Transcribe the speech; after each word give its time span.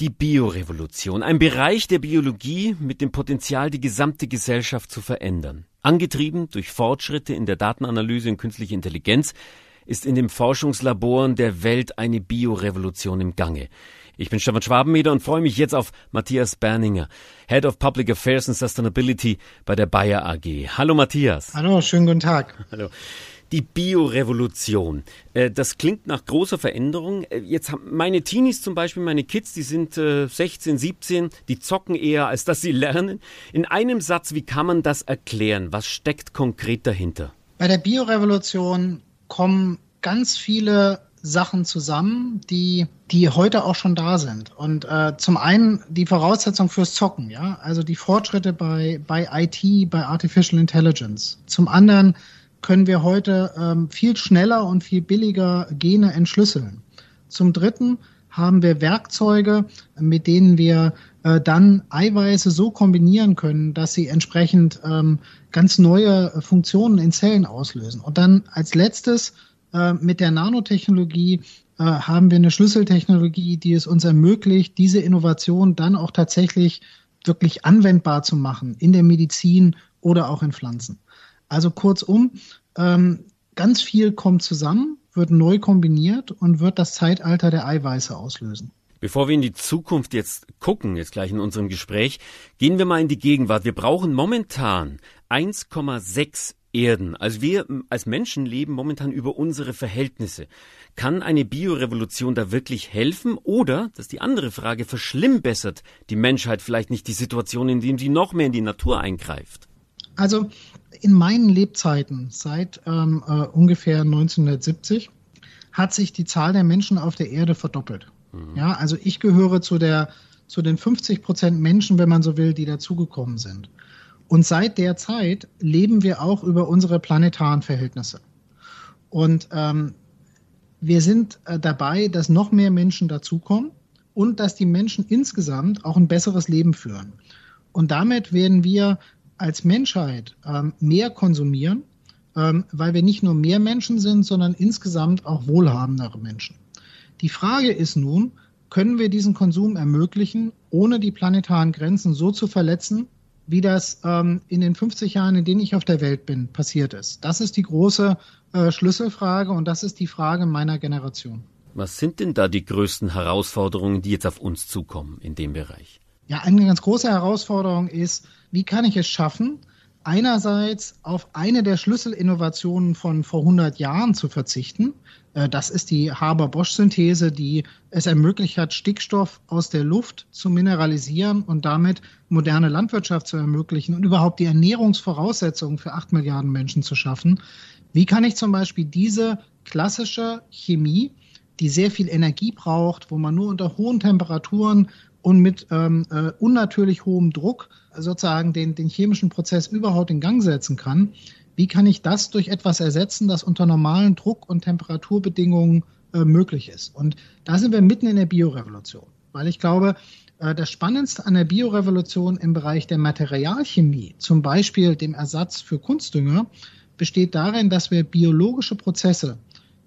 Die 0.00 0.10
Biorevolution, 0.10 1.24
ein 1.24 1.40
Bereich 1.40 1.88
der 1.88 1.98
Biologie 1.98 2.76
mit 2.78 3.00
dem 3.00 3.10
Potenzial, 3.10 3.68
die 3.68 3.80
gesamte 3.80 4.28
Gesellschaft 4.28 4.92
zu 4.92 5.00
verändern. 5.00 5.64
Angetrieben 5.82 6.48
durch 6.50 6.70
Fortschritte 6.70 7.34
in 7.34 7.46
der 7.46 7.56
Datenanalyse 7.56 8.30
und 8.30 8.36
künstliche 8.36 8.74
Intelligenz 8.74 9.34
ist 9.86 10.06
in 10.06 10.14
den 10.14 10.28
Forschungslaboren 10.28 11.34
der 11.34 11.64
Welt 11.64 11.98
eine 11.98 12.20
Biorevolution 12.20 13.20
im 13.20 13.34
Gange. 13.34 13.68
Ich 14.16 14.30
bin 14.30 14.38
Stefan 14.38 14.62
Schwabenmeder 14.62 15.10
und 15.10 15.20
freue 15.20 15.40
mich 15.40 15.56
jetzt 15.56 15.74
auf 15.74 15.90
Matthias 16.12 16.54
Berninger, 16.54 17.08
Head 17.48 17.66
of 17.66 17.80
Public 17.80 18.08
Affairs 18.10 18.48
and 18.48 18.56
Sustainability 18.56 19.38
bei 19.64 19.74
der 19.74 19.86
Bayer 19.86 20.24
AG. 20.24 20.68
Hallo 20.76 20.94
Matthias. 20.94 21.54
Hallo, 21.54 21.80
schönen 21.80 22.06
guten 22.06 22.20
Tag. 22.20 22.66
Hallo. 22.70 22.88
Die 23.52 23.62
Biorevolution. 23.62 25.04
Äh, 25.32 25.50
das 25.50 25.78
klingt 25.78 26.06
nach 26.06 26.24
großer 26.24 26.58
Veränderung. 26.58 27.24
Äh, 27.24 27.38
jetzt 27.38 27.72
haben 27.72 27.82
meine 27.90 28.22
Teenies 28.22 28.60
zum 28.60 28.74
Beispiel, 28.74 29.02
meine 29.02 29.24
Kids, 29.24 29.54
die 29.54 29.62
sind 29.62 29.94
16, 29.94 30.74
äh, 30.74 30.78
17, 30.78 31.30
die 31.48 31.58
zocken 31.58 31.94
eher, 31.94 32.26
als 32.26 32.44
dass 32.44 32.60
sie 32.60 32.72
lernen. 32.72 33.20
In 33.52 33.64
einem 33.64 34.00
Satz, 34.00 34.34
wie 34.34 34.42
kann 34.42 34.66
man 34.66 34.82
das 34.82 35.02
erklären? 35.02 35.72
Was 35.72 35.86
steckt 35.86 36.34
konkret 36.34 36.86
dahinter? 36.86 37.32
Bei 37.56 37.68
der 37.68 37.78
Biorevolution 37.78 39.02
kommen 39.28 39.78
ganz 40.02 40.36
viele 40.36 41.00
Sachen 41.22 41.64
zusammen, 41.64 42.40
die, 42.48 42.86
die 43.10 43.28
heute 43.28 43.64
auch 43.64 43.74
schon 43.74 43.94
da 43.94 44.18
sind. 44.18 44.56
Und 44.56 44.84
äh, 44.84 45.16
zum 45.16 45.36
einen 45.36 45.82
die 45.88 46.06
Voraussetzung 46.06 46.68
fürs 46.68 46.94
Zocken, 46.94 47.30
ja, 47.30 47.58
also 47.62 47.82
die 47.82 47.96
Fortschritte 47.96 48.52
bei, 48.52 49.00
bei 49.06 49.28
IT, 49.32 49.90
bei 49.90 50.04
Artificial 50.04 50.60
Intelligence. 50.60 51.38
Zum 51.46 51.66
anderen 51.68 52.14
können 52.62 52.86
wir 52.86 53.02
heute 53.02 53.52
ähm, 53.56 53.90
viel 53.90 54.16
schneller 54.16 54.66
und 54.66 54.84
viel 54.84 55.02
billiger 55.02 55.68
Gene 55.78 56.12
entschlüsseln. 56.12 56.82
Zum 57.28 57.52
Dritten 57.52 57.98
haben 58.30 58.62
wir 58.62 58.80
Werkzeuge, 58.80 59.64
mit 59.98 60.26
denen 60.26 60.58
wir 60.58 60.94
äh, 61.22 61.40
dann 61.40 61.82
Eiweiße 61.90 62.50
so 62.50 62.70
kombinieren 62.70 63.36
können, 63.36 63.74
dass 63.74 63.94
sie 63.94 64.08
entsprechend 64.08 64.80
ähm, 64.84 65.18
ganz 65.50 65.78
neue 65.78 66.40
Funktionen 66.40 66.98
in 66.98 67.12
Zellen 67.12 67.46
auslösen. 67.46 68.00
Und 68.00 68.18
dann 68.18 68.44
als 68.52 68.74
letztes 68.74 69.34
äh, 69.72 69.94
mit 69.94 70.20
der 70.20 70.30
Nanotechnologie 70.30 71.40
äh, 71.78 71.84
haben 71.84 72.30
wir 72.30 72.36
eine 72.36 72.50
Schlüsseltechnologie, 72.50 73.56
die 73.56 73.72
es 73.72 73.86
uns 73.86 74.04
ermöglicht, 74.04 74.78
diese 74.78 75.00
Innovation 75.00 75.74
dann 75.74 75.96
auch 75.96 76.10
tatsächlich 76.10 76.80
wirklich 77.24 77.64
anwendbar 77.64 78.22
zu 78.22 78.36
machen 78.36 78.76
in 78.78 78.92
der 78.92 79.02
Medizin 79.02 79.76
oder 80.00 80.30
auch 80.30 80.42
in 80.42 80.52
Pflanzen. 80.52 80.98
Also 81.48 81.70
kurzum, 81.70 82.32
ähm, 82.76 83.24
ganz 83.54 83.82
viel 83.82 84.12
kommt 84.12 84.42
zusammen, 84.42 84.98
wird 85.12 85.30
neu 85.30 85.58
kombiniert 85.58 86.30
und 86.30 86.60
wird 86.60 86.78
das 86.78 86.94
Zeitalter 86.94 87.50
der 87.50 87.66
Eiweiße 87.66 88.16
auslösen. 88.16 88.70
Bevor 89.00 89.28
wir 89.28 89.34
in 89.34 89.42
die 89.42 89.52
Zukunft 89.52 90.12
jetzt 90.12 90.46
gucken, 90.58 90.96
jetzt 90.96 91.12
gleich 91.12 91.30
in 91.30 91.38
unserem 91.38 91.68
Gespräch, 91.68 92.18
gehen 92.58 92.78
wir 92.78 92.84
mal 92.84 93.00
in 93.00 93.08
die 93.08 93.18
Gegenwart. 93.18 93.64
Wir 93.64 93.74
brauchen 93.74 94.12
momentan 94.12 94.98
1,6 95.28 96.54
Erden. 96.72 97.16
Also 97.16 97.40
wir 97.40 97.66
als 97.88 98.06
Menschen 98.06 98.44
leben 98.44 98.72
momentan 98.72 99.12
über 99.12 99.38
unsere 99.38 99.72
Verhältnisse. 99.72 100.48
Kann 100.96 101.22
eine 101.22 101.44
Biorevolution 101.44 102.34
da 102.34 102.50
wirklich 102.50 102.92
helfen? 102.92 103.38
Oder, 103.42 103.90
das 103.94 104.04
ist 104.06 104.12
die 104.12 104.20
andere 104.20 104.50
Frage, 104.50 104.84
verschlimmbessert 104.84 105.82
die 106.10 106.16
Menschheit 106.16 106.60
vielleicht 106.60 106.90
nicht 106.90 107.06
die 107.06 107.12
Situation, 107.12 107.68
indem 107.68 107.98
sie 107.98 108.08
noch 108.08 108.32
mehr 108.32 108.46
in 108.46 108.52
die 108.52 108.60
Natur 108.60 109.00
eingreift? 109.00 109.67
Also 110.18 110.50
in 111.00 111.12
meinen 111.12 111.48
Lebzeiten 111.48 112.26
seit 112.30 112.80
ähm, 112.86 113.22
äh, 113.26 113.32
ungefähr 113.32 114.00
1970 114.00 115.10
hat 115.70 115.94
sich 115.94 116.12
die 116.12 116.24
Zahl 116.24 116.52
der 116.52 116.64
Menschen 116.64 116.98
auf 116.98 117.14
der 117.14 117.30
Erde 117.30 117.54
verdoppelt. 117.54 118.08
Mhm. 118.32 118.56
Ja, 118.56 118.72
also 118.72 118.96
ich 119.02 119.20
gehöre 119.20 119.62
zu 119.62 119.78
der 119.78 120.08
zu 120.48 120.62
den 120.62 120.76
50 120.76 121.22
Prozent 121.22 121.60
Menschen, 121.60 121.98
wenn 121.98 122.08
man 122.08 122.22
so 122.22 122.36
will, 122.36 122.52
die 122.54 122.64
dazugekommen 122.64 123.38
sind. 123.38 123.70
Und 124.28 124.44
seit 124.44 124.78
der 124.78 124.96
Zeit 124.96 125.46
leben 125.60 126.02
wir 126.02 126.20
auch 126.20 126.42
über 126.42 126.68
unsere 126.68 126.98
planetaren 126.98 127.62
Verhältnisse. 127.62 128.20
Und 129.10 129.48
ähm, 129.52 129.94
wir 130.80 131.00
sind 131.00 131.38
äh, 131.44 131.60
dabei, 131.60 132.08
dass 132.08 132.28
noch 132.28 132.50
mehr 132.50 132.70
Menschen 132.70 133.08
dazukommen 133.08 133.70
und 134.14 134.40
dass 134.40 134.54
die 134.54 134.66
Menschen 134.66 135.04
insgesamt 135.06 135.84
auch 135.84 135.96
ein 135.96 136.08
besseres 136.08 136.48
Leben 136.48 136.74
führen. 136.74 137.12
Und 137.72 137.90
damit 137.90 138.32
werden 138.32 138.64
wir 138.64 138.98
als 139.38 139.64
Menschheit 139.64 140.36
ähm, 140.44 140.74
mehr 140.80 141.10
konsumieren, 141.10 141.82
ähm, 142.36 142.64
weil 142.72 142.94
wir 142.94 143.02
nicht 143.02 143.22
nur 143.22 143.34
mehr 143.34 143.58
Menschen 143.58 143.98
sind, 143.98 144.24
sondern 144.24 144.54
insgesamt 144.54 145.26
auch 145.26 145.46
wohlhabendere 145.46 146.18
Menschen. 146.18 146.56
Die 147.20 147.28
Frage 147.28 147.72
ist 147.72 147.96
nun, 147.96 148.32
können 148.70 148.98
wir 148.98 149.08
diesen 149.08 149.34
Konsum 149.34 149.76
ermöglichen, 149.76 150.52
ohne 150.70 151.00
die 151.00 151.10
planetaren 151.10 151.72
Grenzen 151.72 152.14
so 152.14 152.30
zu 152.30 152.46
verletzen, 152.46 153.06
wie 153.46 153.62
das 153.62 154.00
ähm, 154.04 154.42
in 154.48 154.60
den 154.60 154.74
50 154.74 155.14
Jahren, 155.14 155.34
in 155.34 155.44
denen 155.44 155.60
ich 155.60 155.74
auf 155.74 155.84
der 155.84 156.00
Welt 156.02 156.26
bin, 156.26 156.48
passiert 156.48 156.92
ist? 156.92 157.24
Das 157.24 157.40
ist 157.40 157.56
die 157.56 157.62
große 157.62 158.18
äh, 158.52 158.70
Schlüsselfrage 158.70 159.52
und 159.52 159.66
das 159.66 159.82
ist 159.82 160.00
die 160.00 160.06
Frage 160.06 160.44
meiner 160.44 160.78
Generation. 160.78 161.44
Was 161.74 161.96
sind 161.96 162.20
denn 162.20 162.34
da 162.34 162.48
die 162.48 162.64
größten 162.64 163.14
Herausforderungen, 163.14 164.02
die 164.02 164.10
jetzt 164.10 164.26
auf 164.26 164.38
uns 164.38 164.68
zukommen 164.68 165.18
in 165.20 165.34
dem 165.34 165.54
Bereich? 165.54 166.00
Ja, 166.28 166.40
eine 166.40 166.64
ganz 166.66 166.82
große 166.82 167.08
Herausforderung 167.08 167.88
ist, 167.88 168.26
wie 168.50 168.62
kann 168.62 168.84
ich 168.84 168.96
es 168.96 169.08
schaffen, 169.08 169.58
einerseits 170.04 170.98
auf 171.02 171.28
eine 171.34 171.62
der 171.62 171.76
Schlüsselinnovationen 171.76 172.94
von 172.94 173.24
vor 173.24 173.40
100 173.40 173.78
Jahren 173.78 174.14
zu 174.14 174.28
verzichten. 174.28 174.94
Äh, 175.34 175.48
das 175.48 175.70
ist 175.70 175.90
die 175.90 176.12
Haber-Bosch-Synthese, 176.12 177.32
die 177.32 177.64
es 177.90 178.06
ermöglicht 178.06 178.58
hat, 178.58 178.74
Stickstoff 178.74 179.40
aus 179.46 179.70
der 179.70 179.84
Luft 179.84 180.26
zu 180.30 180.50
mineralisieren 180.50 181.42
und 181.42 181.64
damit 181.64 182.02
moderne 182.28 182.68
Landwirtschaft 182.68 183.26
zu 183.26 183.38
ermöglichen 183.38 183.94
und 183.94 184.04
überhaupt 184.04 184.40
die 184.40 184.46
Ernährungsvoraussetzungen 184.46 185.78
für 185.78 185.92
acht 185.92 186.12
Milliarden 186.12 186.50
Menschen 186.50 186.82
zu 186.82 186.94
schaffen. 186.94 187.40
Wie 187.92 188.06
kann 188.06 188.24
ich 188.24 188.36
zum 188.36 188.52
Beispiel 188.52 188.84
diese 188.84 189.38
klassische 189.64 190.42
Chemie, 190.50 191.12
die 191.60 191.68
sehr 191.68 191.90
viel 191.90 192.08
Energie 192.08 192.52
braucht, 192.52 193.10
wo 193.10 193.18
man 193.18 193.34
nur 193.34 193.48
unter 193.48 193.76
hohen 193.76 194.00
Temperaturen 194.00 194.88
und 195.22 195.40
mit 195.40 195.66
ähm, 195.70 196.06
äh, 196.10 196.32
unnatürlich 196.38 197.04
hohem 197.04 197.32
Druck 197.32 197.68
sozusagen 197.96 198.52
den, 198.52 198.74
den 198.74 198.88
chemischen 198.88 199.28
Prozess 199.28 199.66
überhaupt 199.66 200.10
in 200.10 200.20
Gang 200.20 200.42
setzen 200.42 200.76
kann. 200.76 201.12
Wie 201.56 201.66
kann 201.66 201.86
ich 201.86 202.02
das 202.02 202.30
durch 202.30 202.48
etwas 202.48 202.78
ersetzen, 202.80 203.26
das 203.26 203.42
unter 203.42 203.66
normalen 203.66 204.14
Druck- 204.14 204.48
und 204.48 204.62
Temperaturbedingungen 204.62 205.84
äh, 206.14 206.24
möglich 206.24 206.68
ist? 206.68 206.94
Und 206.94 207.16
da 207.44 207.58
sind 207.58 207.72
wir 207.72 207.82
mitten 207.82 208.06
in 208.06 208.16
der 208.16 208.26
Biorevolution, 208.26 209.06
weil 209.32 209.48
ich 209.48 209.58
glaube, 209.58 209.96
äh, 210.38 210.54
das 210.54 210.70
Spannendste 210.70 211.26
an 211.26 211.34
der 211.34 211.44
Biorevolution 211.44 212.36
im 212.36 212.52
Bereich 212.52 212.86
der 212.86 212.98
Materialchemie, 212.98 214.14
zum 214.18 214.42
Beispiel 214.42 214.94
dem 214.94 215.14
Ersatz 215.14 215.60
für 215.60 215.78
Kunstdünger, 215.78 216.46
besteht 216.96 217.34
darin, 217.34 217.70
dass 217.70 217.90
wir 217.90 218.04
biologische 218.04 218.74
Prozesse, 218.74 219.38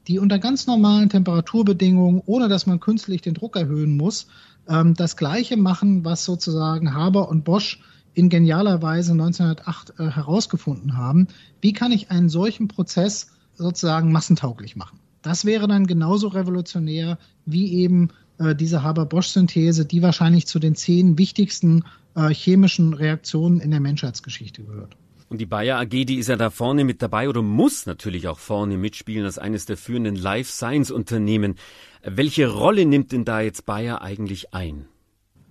die 0.07 0.19
unter 0.19 0.39
ganz 0.39 0.67
normalen 0.67 1.09
Temperaturbedingungen, 1.09 2.21
ohne 2.25 2.47
dass 2.47 2.65
man 2.65 2.79
künstlich 2.79 3.21
den 3.21 3.33
Druck 3.33 3.55
erhöhen 3.55 3.97
muss, 3.97 4.27
ähm, 4.67 4.93
das 4.93 5.17
Gleiche 5.17 5.57
machen, 5.57 6.05
was 6.05 6.25
sozusagen 6.25 6.93
Haber 6.93 7.29
und 7.29 7.43
Bosch 7.43 7.81
in 8.13 8.29
genialer 8.29 8.81
Weise 8.81 9.13
1908 9.13 9.93
äh, 9.97 10.09
herausgefunden 10.09 10.97
haben. 10.97 11.27
Wie 11.61 11.73
kann 11.73 11.91
ich 11.91 12.11
einen 12.11 12.29
solchen 12.29 12.67
Prozess 12.67 13.27
sozusagen 13.55 14.11
massentauglich 14.11 14.75
machen? 14.75 14.99
Das 15.21 15.45
wäre 15.45 15.67
dann 15.67 15.87
genauso 15.87 16.29
revolutionär 16.29 17.17
wie 17.45 17.73
eben 17.73 18.09
äh, 18.37 18.55
diese 18.55 18.83
Haber-Bosch-Synthese, 18.83 19.85
die 19.85 20.01
wahrscheinlich 20.01 20.47
zu 20.47 20.59
den 20.59 20.75
zehn 20.75 21.17
wichtigsten 21.17 21.83
äh, 22.15 22.29
chemischen 22.29 22.93
Reaktionen 22.93 23.59
in 23.59 23.71
der 23.71 23.79
Menschheitsgeschichte 23.79 24.63
gehört. 24.63 24.97
Und 25.31 25.37
die 25.37 25.45
Bayer 25.45 25.79
AG, 25.79 25.87
die 25.87 26.17
ist 26.17 26.27
ja 26.27 26.35
da 26.35 26.49
vorne 26.49 26.83
mit 26.83 27.01
dabei 27.01 27.29
oder 27.29 27.41
muss 27.41 27.85
natürlich 27.85 28.27
auch 28.27 28.37
vorne 28.37 28.75
mitspielen 28.75 29.23
als 29.23 29.37
eines 29.37 29.65
der 29.65 29.77
führenden 29.77 30.17
Life 30.17 30.51
Science 30.51 30.91
Unternehmen. 30.91 31.55
Welche 32.03 32.49
Rolle 32.49 32.85
nimmt 32.85 33.13
denn 33.13 33.23
da 33.23 33.39
jetzt 33.39 33.65
Bayer 33.65 34.01
eigentlich 34.01 34.53
ein? 34.53 34.87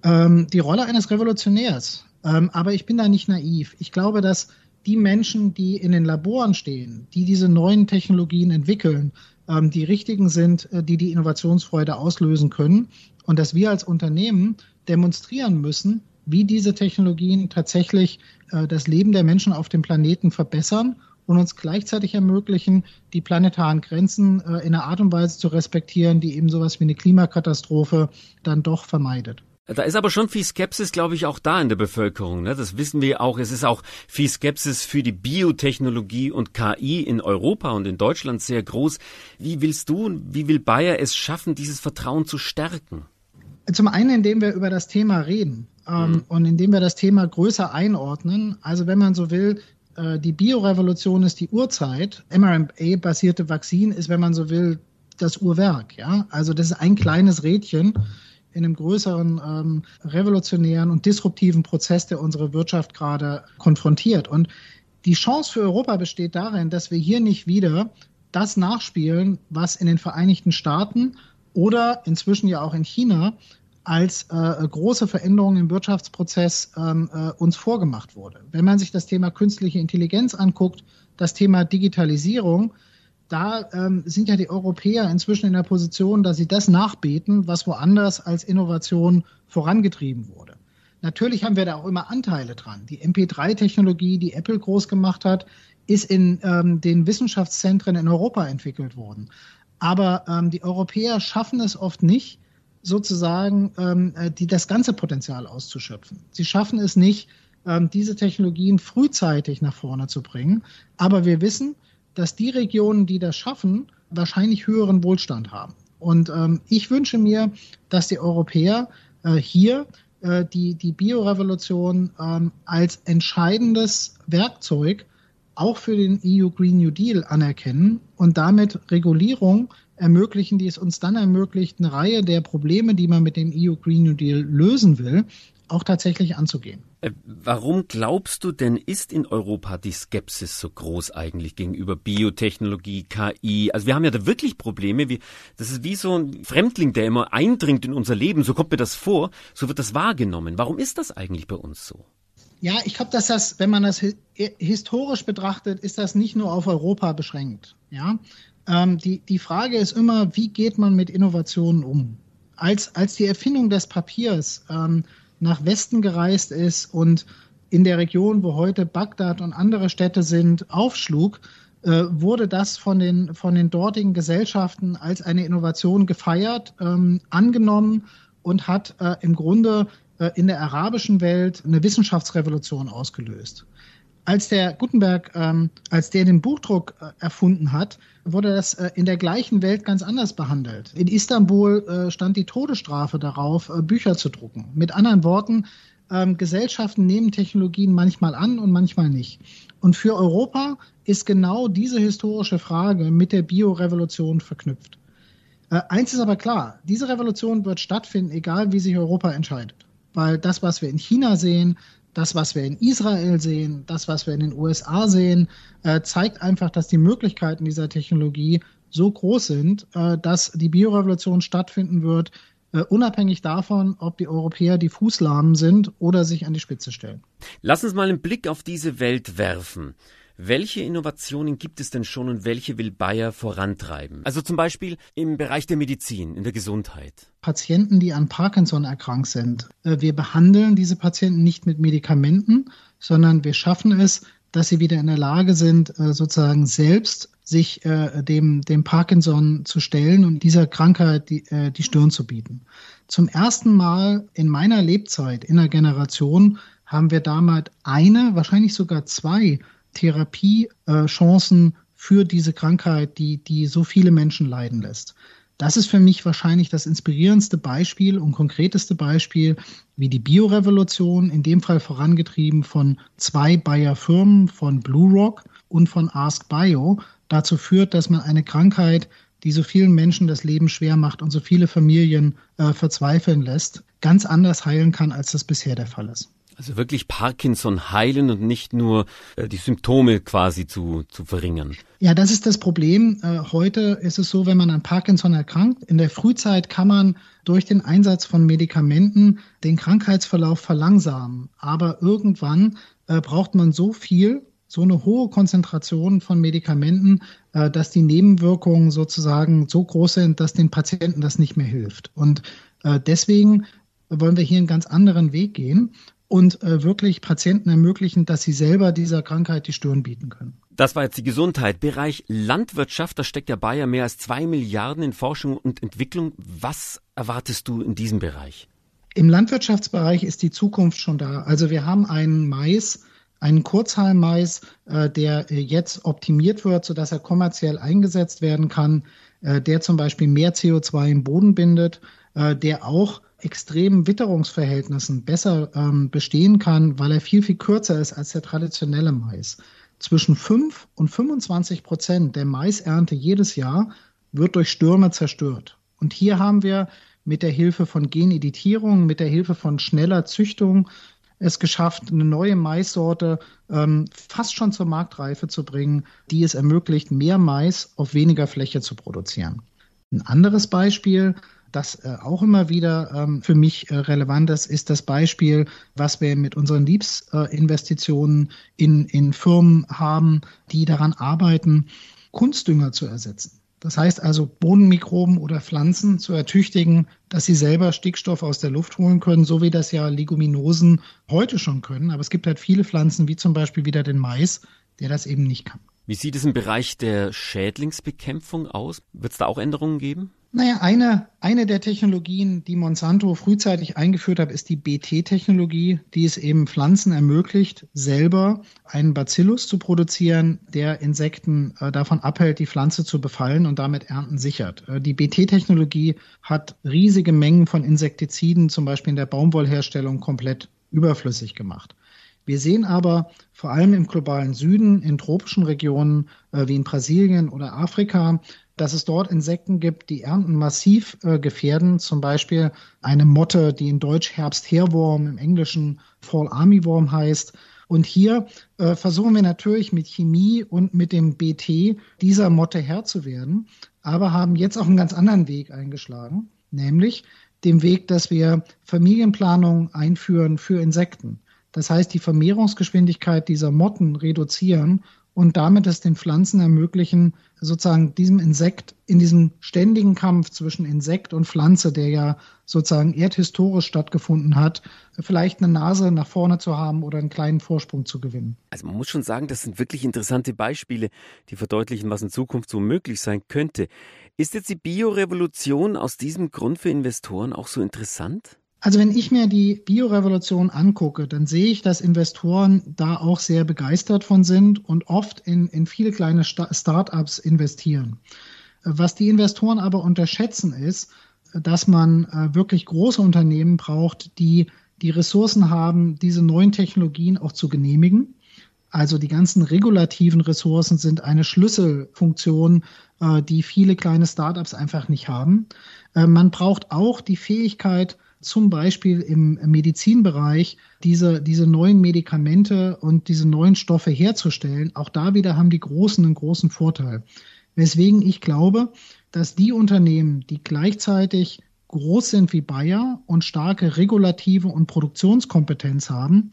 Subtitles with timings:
[0.02, 2.04] Ähm, die Rolle eines Revolutionärs.
[2.22, 3.74] Ähm, aber ich bin da nicht naiv.
[3.78, 4.48] Ich glaube, dass
[4.84, 9.12] die Menschen, die in den Laboren stehen, die diese neuen Technologien entwickeln,
[9.48, 12.88] ähm, die richtigen sind, äh, die die Innovationsfreude auslösen können.
[13.24, 18.18] Und dass wir als Unternehmen demonstrieren müssen, wie diese Technologien tatsächlich
[18.50, 20.96] äh, das Leben der Menschen auf dem Planeten verbessern
[21.26, 26.20] und uns gleichzeitig ermöglichen, die planetaren Grenzen äh, in einer Art und Weise zu respektieren,
[26.20, 28.08] die eben sowas wie eine Klimakatastrophe
[28.42, 29.42] dann doch vermeidet.
[29.72, 32.42] Da ist aber schon viel Skepsis, glaube ich, auch da in der Bevölkerung.
[32.42, 32.56] Ne?
[32.56, 33.38] Das wissen wir auch.
[33.38, 38.42] Es ist auch viel Skepsis für die Biotechnologie und KI in Europa und in Deutschland
[38.42, 38.98] sehr groß.
[39.38, 43.06] Wie willst du, wie will Bayer es schaffen, dieses Vertrauen zu stärken?
[43.72, 46.24] Zum einen, indem wir über das Thema reden ähm, mhm.
[46.28, 48.56] und indem wir das Thema größer einordnen.
[48.62, 49.60] Also wenn man so will,
[49.96, 52.24] äh, die Biorevolution ist die Urzeit.
[52.36, 54.78] mRNA-basierte Vakzin ist, wenn man so will,
[55.18, 55.96] das Uhrwerk.
[55.98, 56.26] Ja?
[56.30, 57.94] Also das ist ein kleines Rädchen
[58.52, 64.26] in einem größeren ähm, revolutionären und disruptiven Prozess, der unsere Wirtschaft gerade konfrontiert.
[64.26, 64.48] Und
[65.04, 67.90] die Chance für Europa besteht darin, dass wir hier nicht wieder
[68.32, 71.16] das nachspielen, was in den Vereinigten Staaten
[71.54, 73.34] oder inzwischen ja auch in China
[73.84, 78.40] als äh, große Veränderung im Wirtschaftsprozess ähm, äh, uns vorgemacht wurde.
[78.52, 80.84] Wenn man sich das Thema künstliche Intelligenz anguckt,
[81.16, 82.74] das Thema Digitalisierung,
[83.28, 87.66] da ähm, sind ja die Europäer inzwischen in der Position, dass sie das nachbeten, was
[87.66, 90.54] woanders als Innovation vorangetrieben wurde.
[91.00, 92.84] Natürlich haben wir da auch immer Anteile dran.
[92.86, 95.46] Die MP3-Technologie, die Apple groß gemacht hat,
[95.86, 99.30] ist in ähm, den Wissenschaftszentren in Europa entwickelt worden.
[99.80, 102.38] Aber ähm, die Europäer schaffen es oft nicht,
[102.82, 106.18] sozusagen ähm, äh, die, das ganze Potenzial auszuschöpfen.
[106.30, 107.28] Sie schaffen es nicht,
[107.66, 110.62] ähm, diese Technologien frühzeitig nach vorne zu bringen.
[110.96, 111.74] Aber wir wissen,
[112.14, 115.74] dass die Regionen, die das schaffen, wahrscheinlich höheren Wohlstand haben.
[115.98, 117.52] Und ähm, ich wünsche mir,
[117.88, 118.88] dass die Europäer
[119.22, 119.86] äh, hier
[120.22, 125.06] äh, die, die Biorevolution ähm, als entscheidendes Werkzeug
[125.60, 131.00] auch für den EU Green New Deal anerkennen und damit Regulierung ermöglichen, die es uns
[131.00, 134.98] dann ermöglicht, eine Reihe der Probleme, die man mit dem EU Green New Deal lösen
[134.98, 135.26] will,
[135.68, 136.82] auch tatsächlich anzugehen.
[137.02, 143.04] Äh, warum glaubst du denn, ist in Europa die Skepsis so groß eigentlich gegenüber Biotechnologie,
[143.04, 143.70] KI?
[143.72, 145.10] Also wir haben ja da wirklich Probleme.
[145.10, 145.20] Wie,
[145.58, 148.42] das ist wie so ein Fremdling, der immer eindringt in unser Leben.
[148.44, 149.30] So kommt mir das vor.
[149.54, 150.56] So wird das wahrgenommen.
[150.56, 152.06] Warum ist das eigentlich bei uns so?
[152.60, 154.04] Ja, ich glaube, dass das, wenn man das
[154.34, 157.74] historisch betrachtet, ist das nicht nur auf Europa beschränkt.
[157.90, 158.18] Ja,
[158.68, 162.16] ähm, die, die Frage ist immer, wie geht man mit Innovationen um?
[162.56, 165.04] Als, als die Erfindung des Papiers ähm,
[165.40, 167.24] nach Westen gereist ist und
[167.70, 171.40] in der Region, wo heute Bagdad und andere Städte sind, aufschlug,
[171.82, 178.04] äh, wurde das von den, von den dortigen Gesellschaften als eine Innovation gefeiert, ähm, angenommen
[178.42, 179.86] und hat äh, im Grunde
[180.20, 183.66] äh, in der arabischen Welt eine Wissenschaftsrevolution ausgelöst.
[184.26, 189.06] Als der Gutenberg, ähm, als der den Buchdruck äh, erfunden hat, wurde das äh, in
[189.06, 190.92] der gleichen Welt ganz anders behandelt.
[190.94, 194.68] In Istanbul äh, stand die Todesstrafe darauf, äh, Bücher zu drucken.
[194.74, 195.66] Mit anderen Worten,
[196.10, 199.40] ähm, Gesellschaften nehmen Technologien manchmal an und manchmal nicht.
[199.80, 204.98] Und für Europa ist genau diese historische Frage mit der Biorevolution verknüpft.
[205.70, 210.38] Äh, eins ist aber klar, diese Revolution wird stattfinden, egal wie sich Europa entscheidet weil
[210.38, 211.78] das, was wir in China sehen,
[212.14, 215.48] das, was wir in Israel sehen, das, was wir in den USA sehen,
[215.82, 218.60] äh, zeigt einfach, dass die Möglichkeiten dieser Technologie
[218.90, 222.32] so groß sind, äh, dass die Biorevolution stattfinden wird,
[222.72, 227.22] äh, unabhängig davon, ob die Europäer die Fußlahmen sind oder sich an die Spitze stellen.
[227.62, 229.94] Lass uns mal einen Blick auf diese Welt werfen.
[230.42, 234.22] Welche Innovationen gibt es denn schon und welche will Bayer vorantreiben?
[234.24, 237.26] Also zum Beispiel im Bereich der Medizin, in der Gesundheit.
[237.42, 239.68] Patienten, die an Parkinson erkrankt sind.
[239.82, 244.98] Äh, wir behandeln diese Patienten nicht mit Medikamenten, sondern wir schaffen es, dass sie wieder
[244.98, 250.42] in der Lage sind, äh, sozusagen selbst sich äh, dem, dem Parkinson zu stellen und
[250.42, 251.44] dieser Krankheit die,
[251.76, 252.62] die Stirn zu bieten.
[253.08, 259.04] Zum ersten Mal in meiner Lebzeit, in der Generation, haben wir damals eine, wahrscheinlich sogar
[259.04, 259.58] zwei
[259.94, 265.14] Therapiechancen für diese Krankheit, die, die so viele Menschen leiden lässt.
[265.58, 269.56] Das ist für mich wahrscheinlich das inspirierendste Beispiel und konkreteste Beispiel,
[269.96, 276.48] wie die Biorevolution, in dem Fall vorangetrieben von zwei Bayer-Firmen, von BlueRock und von Ask
[276.48, 279.10] Bio, dazu führt, dass man eine Krankheit,
[279.44, 283.82] die so vielen Menschen das Leben schwer macht und so viele Familien äh, verzweifeln lässt,
[284.00, 286.30] ganz anders heilen kann, als das bisher der Fall ist.
[286.60, 291.74] Also wirklich Parkinson heilen und nicht nur äh, die Symptome quasi zu, zu verringern.
[292.00, 293.18] Ja, das ist das Problem.
[293.22, 297.16] Äh, heute ist es so, wenn man an Parkinson erkrankt, in der Frühzeit kann man
[297.46, 301.48] durch den Einsatz von Medikamenten den Krankheitsverlauf verlangsamen.
[301.56, 302.76] Aber irgendwann
[303.06, 309.66] äh, braucht man so viel, so eine hohe Konzentration von Medikamenten, dass die Nebenwirkungen sozusagen
[309.66, 312.12] so groß sind, dass den Patienten das nicht mehr hilft.
[312.14, 312.42] Und
[312.84, 313.64] deswegen
[314.10, 315.90] wollen wir hier einen ganz anderen Weg gehen
[316.30, 320.54] und äh, wirklich Patienten ermöglichen, dass sie selber dieser Krankheit die Stirn bieten können.
[320.70, 321.80] Das war jetzt die Gesundheit.
[321.80, 326.32] Bereich Landwirtschaft, da steckt ja Bayer mehr als zwei Milliarden in Forschung und Entwicklung.
[326.36, 328.68] Was erwartest du in diesem Bereich?
[329.14, 331.42] Im Landwirtschaftsbereich ist die Zukunft schon da.
[331.42, 333.00] Also wir haben einen Mais,
[333.40, 339.02] einen Kurzhalmmais, äh, der äh, jetzt optimiert wird, sodass er kommerziell eingesetzt werden kann,
[339.42, 342.00] äh, der zum Beispiel mehr CO2 im Boden bindet,
[342.34, 348.12] äh, der auch extremen Witterungsverhältnissen besser ähm, bestehen kann, weil er viel, viel kürzer ist
[348.12, 349.58] als der traditionelle Mais.
[349.98, 353.90] Zwischen 5 und 25 Prozent der Maisernte jedes Jahr
[354.32, 355.78] wird durch Stürme zerstört.
[355.98, 356.88] Und hier haben wir
[357.24, 360.88] mit der Hilfe von Geneditierung, mit der Hilfe von schneller Züchtung
[361.40, 363.38] es geschafft, eine neue Maissorte
[363.70, 368.82] ähm, fast schon zur Marktreife zu bringen, die es ermöglicht, mehr Mais auf weniger Fläche
[368.82, 369.62] zu produzieren.
[370.12, 371.34] Ein anderes Beispiel,
[371.72, 376.20] das äh, auch immer wieder ähm, für mich äh, relevant ist, ist das Beispiel, was
[376.20, 380.40] wir mit unseren Liebsinvestitionen äh, in, in Firmen haben,
[380.72, 381.86] die daran arbeiten,
[382.32, 383.60] Kunstdünger zu ersetzen.
[383.80, 388.98] Das heißt also, Bodenmikroben oder Pflanzen zu ertüchtigen, dass sie selber Stickstoff aus der Luft
[388.98, 391.00] holen können, so wie das ja Leguminosen
[391.30, 392.10] heute schon können.
[392.10, 394.60] Aber es gibt halt viele Pflanzen, wie zum Beispiel wieder den Mais,
[395.00, 395.80] der das eben nicht kann.
[396.10, 399.00] Wie sieht es im Bereich der Schädlingsbekämpfung aus?
[399.12, 400.32] Wird es da auch Änderungen geben?
[400.50, 406.36] Naja, eine, eine der Technologien, die Monsanto frühzeitig eingeführt hat, ist die BT-Technologie, die es
[406.36, 413.04] eben Pflanzen ermöglicht, selber einen Bacillus zu produzieren, der Insekten äh, davon abhält, die Pflanze
[413.04, 414.88] zu befallen und damit Ernten sichert.
[414.88, 421.54] Äh, die BT-Technologie hat riesige Mengen von Insektiziden, zum Beispiel in der Baumwollherstellung, komplett überflüssig
[421.54, 421.94] gemacht.
[422.50, 427.48] Wir sehen aber vor allem im globalen Süden, in tropischen Regionen äh, wie in Brasilien
[427.48, 428.40] oder Afrika,
[428.76, 432.00] dass es dort Insekten gibt, die Ernten massiv äh, gefährden.
[432.00, 437.52] Zum Beispiel eine Motte, die in Deutsch Herbst-Heerwurm, im Englischen Fall Army-Worm heißt.
[437.86, 443.04] Und hier äh, versuchen wir natürlich mit Chemie und mit dem BT dieser Motte Herr
[443.04, 443.68] zu werden,
[444.02, 447.22] aber haben jetzt auch einen ganz anderen Weg eingeschlagen, nämlich
[447.62, 451.38] dem Weg, dass wir Familienplanung einführen für Insekten.
[451.72, 458.40] Das heißt, die Vermehrungsgeschwindigkeit dieser Motten reduzieren und damit es den Pflanzen ermöglichen, sozusagen diesem
[458.40, 462.36] Insekt in diesem ständigen Kampf zwischen Insekt und Pflanze, der ja
[462.66, 464.82] sozusagen erdhistorisch stattgefunden hat,
[465.18, 468.56] vielleicht eine Nase nach vorne zu haben oder einen kleinen Vorsprung zu gewinnen.
[468.70, 471.10] Also man muss schon sagen, das sind wirklich interessante Beispiele,
[471.48, 473.88] die verdeutlichen, was in Zukunft so möglich sein könnte.
[474.36, 478.59] Ist jetzt die Biorevolution aus diesem Grund für Investoren auch so interessant?
[478.80, 483.64] Also wenn ich mir die Biorevolution angucke, dann sehe ich, dass Investoren da auch sehr
[483.64, 488.16] begeistert von sind und oft in, in viele kleine Start-ups investieren.
[488.82, 491.10] Was die Investoren aber unterschätzen ist,
[491.52, 494.68] dass man äh, wirklich große Unternehmen braucht, die
[495.02, 498.34] die Ressourcen haben, diese neuen Technologien auch zu genehmigen.
[498.90, 502.84] Also die ganzen regulativen Ressourcen sind eine Schlüsselfunktion,
[503.20, 505.66] äh, die viele kleine Startups einfach nicht haben.
[506.14, 513.28] Äh, man braucht auch die Fähigkeit, zum Beispiel im Medizinbereich diese, diese neuen Medikamente und
[513.28, 514.92] diese neuen Stoffe herzustellen.
[514.94, 517.22] Auch da wieder haben die Großen einen großen Vorteil.
[517.74, 518.92] Weswegen ich glaube,
[519.30, 526.50] dass die Unternehmen, die gleichzeitig groß sind wie Bayer und starke regulative und Produktionskompetenz haben,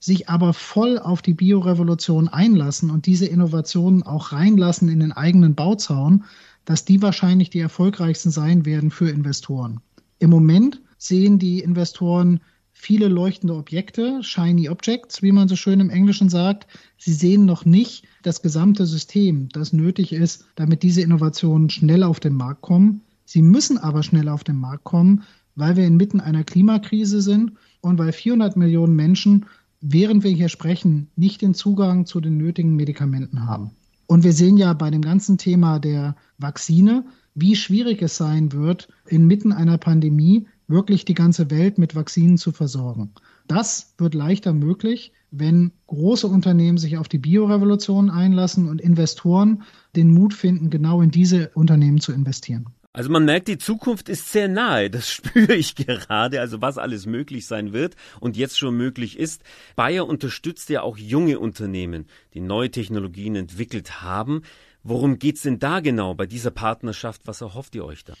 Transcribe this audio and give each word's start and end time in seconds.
sich 0.00 0.28
aber 0.28 0.54
voll 0.54 0.98
auf 0.98 1.22
die 1.22 1.34
Biorevolution 1.34 2.28
einlassen 2.28 2.90
und 2.90 3.06
diese 3.06 3.26
Innovationen 3.26 4.02
auch 4.02 4.32
reinlassen 4.32 4.88
in 4.88 5.00
den 5.00 5.12
eigenen 5.12 5.54
Bauzaun, 5.54 6.24
dass 6.64 6.84
die 6.84 7.02
wahrscheinlich 7.02 7.50
die 7.50 7.60
erfolgreichsten 7.60 8.30
sein 8.30 8.64
werden 8.64 8.90
für 8.90 9.10
Investoren. 9.10 9.80
Im 10.18 10.30
Moment 10.30 10.80
sehen 10.98 11.38
die 11.38 11.60
Investoren 11.60 12.40
viele 12.72 13.08
leuchtende 13.08 13.54
Objekte, 13.56 14.22
shiny 14.22 14.68
objects, 14.68 15.20
wie 15.22 15.32
man 15.32 15.48
so 15.48 15.56
schön 15.56 15.80
im 15.80 15.90
Englischen 15.90 16.28
sagt. 16.28 16.66
Sie 16.96 17.12
sehen 17.12 17.44
noch 17.44 17.64
nicht 17.64 18.04
das 18.22 18.40
gesamte 18.40 18.86
System, 18.86 19.48
das 19.50 19.72
nötig 19.72 20.12
ist, 20.12 20.46
damit 20.54 20.82
diese 20.82 21.02
Innovationen 21.02 21.70
schnell 21.70 22.04
auf 22.04 22.20
den 22.20 22.34
Markt 22.34 22.62
kommen. 22.62 23.02
Sie 23.24 23.42
müssen 23.42 23.78
aber 23.78 24.02
schnell 24.02 24.28
auf 24.28 24.44
den 24.44 24.56
Markt 24.56 24.84
kommen, 24.84 25.24
weil 25.56 25.76
wir 25.76 25.86
inmitten 25.86 26.20
einer 26.20 26.44
Klimakrise 26.44 27.20
sind 27.20 27.52
und 27.80 27.98
weil 27.98 28.12
400 28.12 28.56
Millionen 28.56 28.94
Menschen, 28.94 29.46
während 29.80 30.22
wir 30.22 30.30
hier 30.30 30.48
sprechen, 30.48 31.08
nicht 31.16 31.42
den 31.42 31.54
Zugang 31.54 32.06
zu 32.06 32.20
den 32.20 32.36
nötigen 32.36 32.76
Medikamenten 32.76 33.46
haben. 33.46 33.72
Und 34.08 34.24
wir 34.24 34.32
sehen 34.32 34.56
ja 34.56 34.72
bei 34.72 34.90
dem 34.90 35.02
ganzen 35.02 35.36
Thema 35.36 35.78
der 35.78 36.16
Vakzine, 36.38 37.04
wie 37.34 37.54
schwierig 37.54 38.00
es 38.00 38.16
sein 38.16 38.52
wird, 38.52 38.88
inmitten 39.06 39.52
einer 39.52 39.76
Pandemie 39.76 40.48
wirklich 40.66 41.04
die 41.04 41.14
ganze 41.14 41.50
Welt 41.50 41.76
mit 41.76 41.94
Vakzinen 41.94 42.38
zu 42.38 42.50
versorgen. 42.50 43.10
Das 43.48 43.92
wird 43.98 44.14
leichter 44.14 44.54
möglich, 44.54 45.12
wenn 45.30 45.72
große 45.88 46.26
Unternehmen 46.26 46.78
sich 46.78 46.96
auf 46.96 47.08
die 47.08 47.18
Biorevolution 47.18 48.08
einlassen 48.08 48.70
und 48.70 48.80
Investoren 48.80 49.62
den 49.94 50.14
Mut 50.14 50.32
finden, 50.32 50.70
genau 50.70 51.02
in 51.02 51.10
diese 51.10 51.50
Unternehmen 51.50 52.00
zu 52.00 52.12
investieren. 52.12 52.70
Also 52.98 53.12
man 53.12 53.24
merkt, 53.24 53.46
die 53.46 53.58
Zukunft 53.58 54.08
ist 54.08 54.32
sehr 54.32 54.48
nahe. 54.48 54.90
Das 54.90 55.08
spüre 55.12 55.54
ich 55.54 55.76
gerade. 55.76 56.40
Also 56.40 56.60
was 56.60 56.78
alles 56.78 57.06
möglich 57.06 57.46
sein 57.46 57.72
wird 57.72 57.94
und 58.18 58.36
jetzt 58.36 58.58
schon 58.58 58.76
möglich 58.76 59.16
ist. 59.16 59.42
Bayer 59.76 60.04
unterstützt 60.04 60.68
ja 60.68 60.82
auch 60.82 60.98
junge 60.98 61.38
Unternehmen, 61.38 62.06
die 62.34 62.40
neue 62.40 62.72
Technologien 62.72 63.36
entwickelt 63.36 64.02
haben. 64.02 64.42
Worum 64.82 65.20
geht's 65.20 65.42
denn 65.42 65.60
da 65.60 65.78
genau 65.78 66.14
bei 66.14 66.26
dieser 66.26 66.50
Partnerschaft? 66.50 67.22
Was 67.26 67.40
erhofft 67.40 67.76
ihr 67.76 67.84
euch 67.84 68.02
da? 68.02 68.14